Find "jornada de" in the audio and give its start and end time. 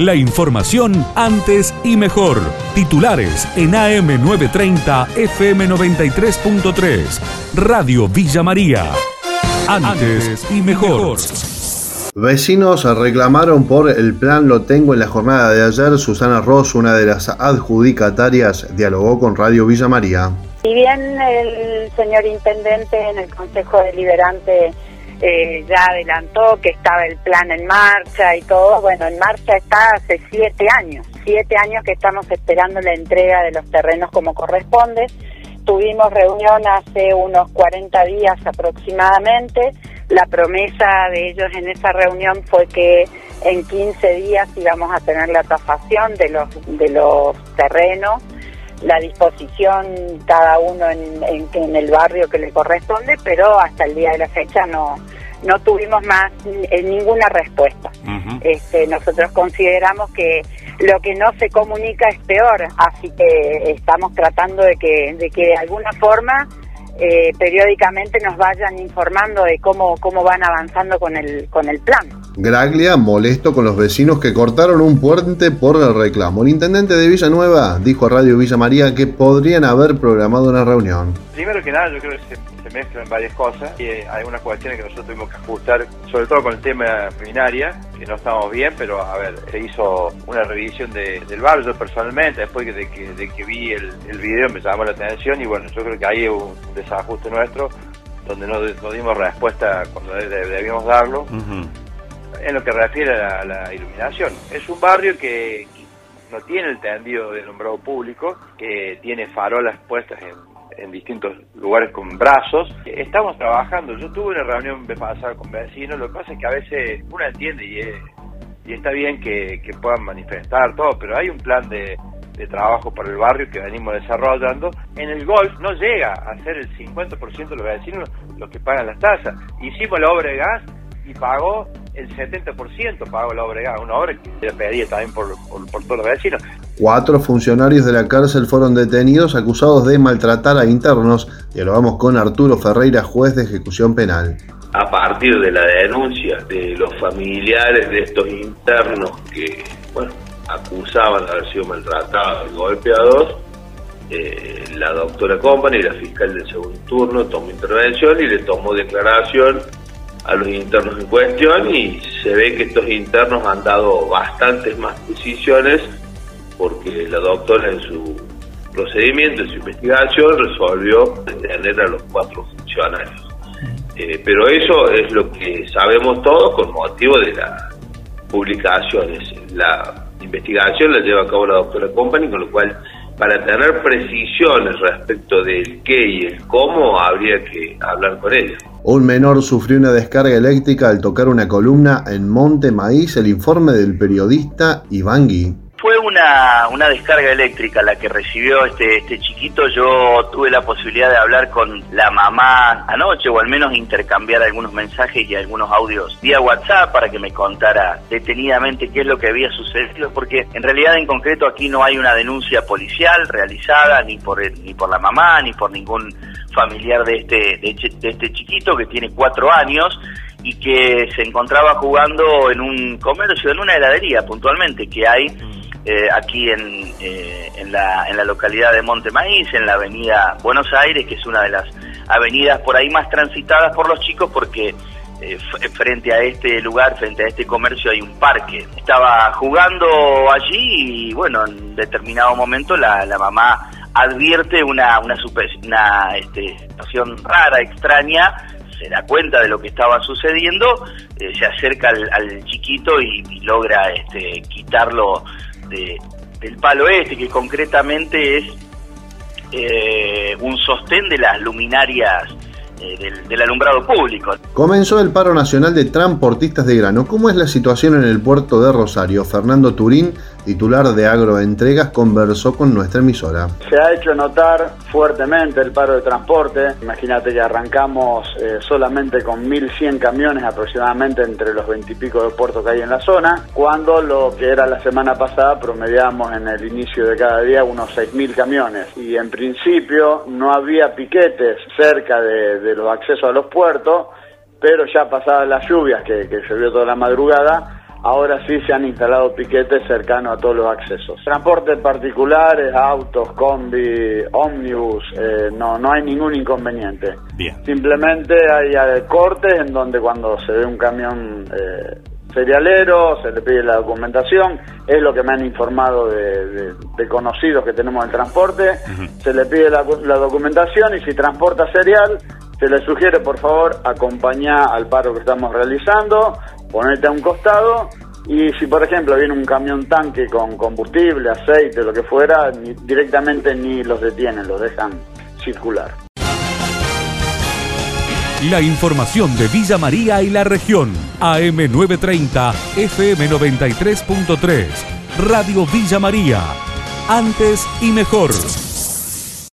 15.06-15.64